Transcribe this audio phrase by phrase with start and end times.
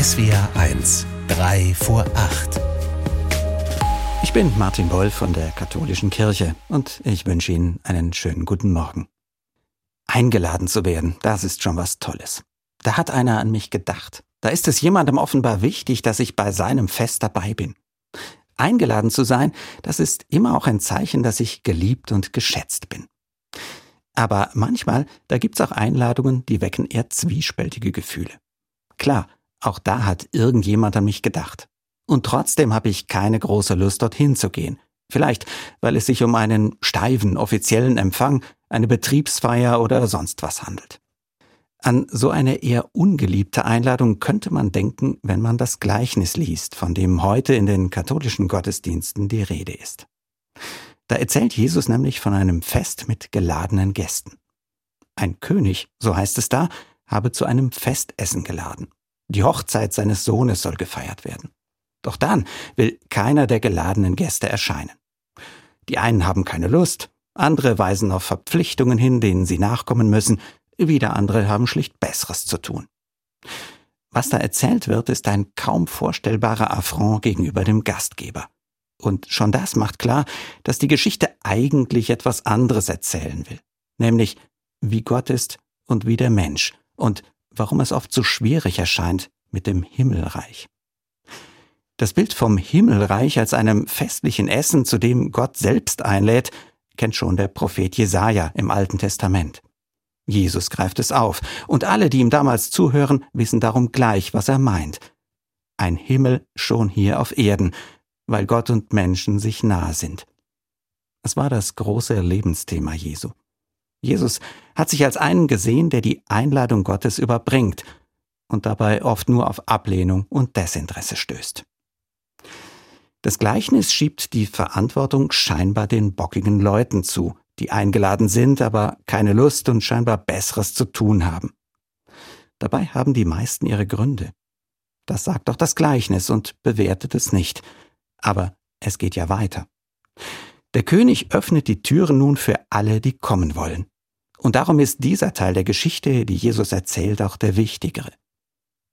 [0.00, 2.58] SWR 1, 3 vor 8.
[4.22, 8.72] Ich bin Martin Boll von der Katholischen Kirche und ich wünsche Ihnen einen schönen guten
[8.72, 9.08] Morgen.
[10.06, 12.42] Eingeladen zu werden, das ist schon was Tolles.
[12.82, 14.24] Da hat einer an mich gedacht.
[14.40, 17.74] Da ist es jemandem offenbar wichtig, dass ich bei seinem Fest dabei bin.
[18.56, 23.04] Eingeladen zu sein, das ist immer auch ein Zeichen, dass ich geliebt und geschätzt bin.
[24.14, 28.32] Aber manchmal, da gibt's auch Einladungen, die wecken eher zwiespältige Gefühle.
[28.96, 29.28] Klar,
[29.60, 31.68] auch da hat irgendjemand an mich gedacht.
[32.06, 34.78] Und trotzdem habe ich keine große Lust, dorthin zu gehen.
[35.10, 35.46] Vielleicht,
[35.80, 41.00] weil es sich um einen steifen offiziellen Empfang, eine Betriebsfeier oder sonst was handelt.
[41.82, 46.94] An so eine eher ungeliebte Einladung könnte man denken, wenn man das Gleichnis liest, von
[46.94, 50.06] dem heute in den katholischen Gottesdiensten die Rede ist.
[51.08, 54.38] Da erzählt Jesus nämlich von einem Fest mit geladenen Gästen.
[55.16, 56.68] Ein König, so heißt es da,
[57.06, 58.88] habe zu einem Festessen geladen.
[59.30, 61.50] Die Hochzeit seines Sohnes soll gefeiert werden.
[62.02, 64.90] Doch dann will keiner der geladenen Gäste erscheinen.
[65.88, 70.40] Die einen haben keine Lust, andere weisen auf Verpflichtungen hin, denen sie nachkommen müssen,
[70.78, 72.86] wieder andere haben schlicht Besseres zu tun.
[74.10, 78.48] Was da erzählt wird, ist ein kaum vorstellbarer Affront gegenüber dem Gastgeber.
[79.00, 80.24] Und schon das macht klar,
[80.64, 83.60] dass die Geschichte eigentlich etwas anderes erzählen will,
[83.98, 84.36] nämlich
[84.80, 87.22] wie Gott ist und wie der Mensch und
[87.54, 90.68] warum es oft so schwierig erscheint mit dem Himmelreich.
[91.96, 96.50] Das Bild vom Himmelreich als einem festlichen Essen, zu dem Gott selbst einlädt,
[96.96, 99.62] kennt schon der Prophet Jesaja im Alten Testament.
[100.26, 104.58] Jesus greift es auf, und alle, die ihm damals zuhören, wissen darum gleich, was er
[104.58, 104.98] meint.
[105.76, 107.72] Ein Himmel schon hier auf Erden,
[108.26, 110.24] weil Gott und Menschen sich nahe sind.
[111.22, 113.30] Es war das große Lebensthema Jesu.
[114.02, 114.40] Jesus
[114.74, 117.84] hat sich als einen gesehen, der die Einladung Gottes überbringt
[118.48, 121.64] und dabei oft nur auf Ablehnung und Desinteresse stößt.
[123.22, 129.34] Das Gleichnis schiebt die Verantwortung scheinbar den bockigen Leuten zu, die eingeladen sind, aber keine
[129.34, 131.52] Lust und scheinbar Besseres zu tun haben.
[132.58, 134.32] Dabei haben die meisten ihre Gründe.
[135.06, 137.62] Das sagt doch das Gleichnis und bewertet es nicht.
[138.18, 139.66] Aber es geht ja weiter.
[140.72, 143.86] Der König öffnet die Türen nun für alle, die kommen wollen.
[144.40, 148.10] Und darum ist dieser Teil der Geschichte, die Jesus erzählt, auch der wichtigere.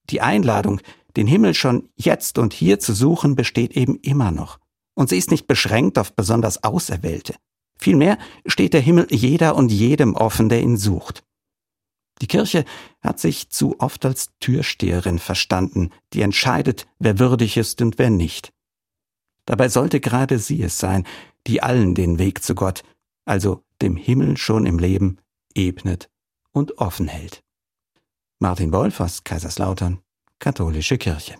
[0.09, 0.81] Die Einladung,
[1.15, 4.59] den Himmel schon jetzt und hier zu suchen, besteht eben immer noch.
[4.93, 7.35] Und sie ist nicht beschränkt auf besonders Auserwählte.
[7.79, 11.23] Vielmehr steht der Himmel jeder und jedem offen, der ihn sucht.
[12.21, 12.65] Die Kirche
[13.01, 18.51] hat sich zu oft als Türsteherin verstanden, die entscheidet, wer würdig ist und wer nicht.
[19.45, 21.05] Dabei sollte gerade sie es sein,
[21.45, 22.83] die allen den Weg zu Gott,
[23.25, 25.19] also dem Himmel schon im Leben,
[25.57, 26.09] ebnet
[26.51, 27.43] und offen hält.
[28.39, 29.99] Martin Wolf aus Kaiserslautern,
[30.39, 31.35] Katholische Kirche.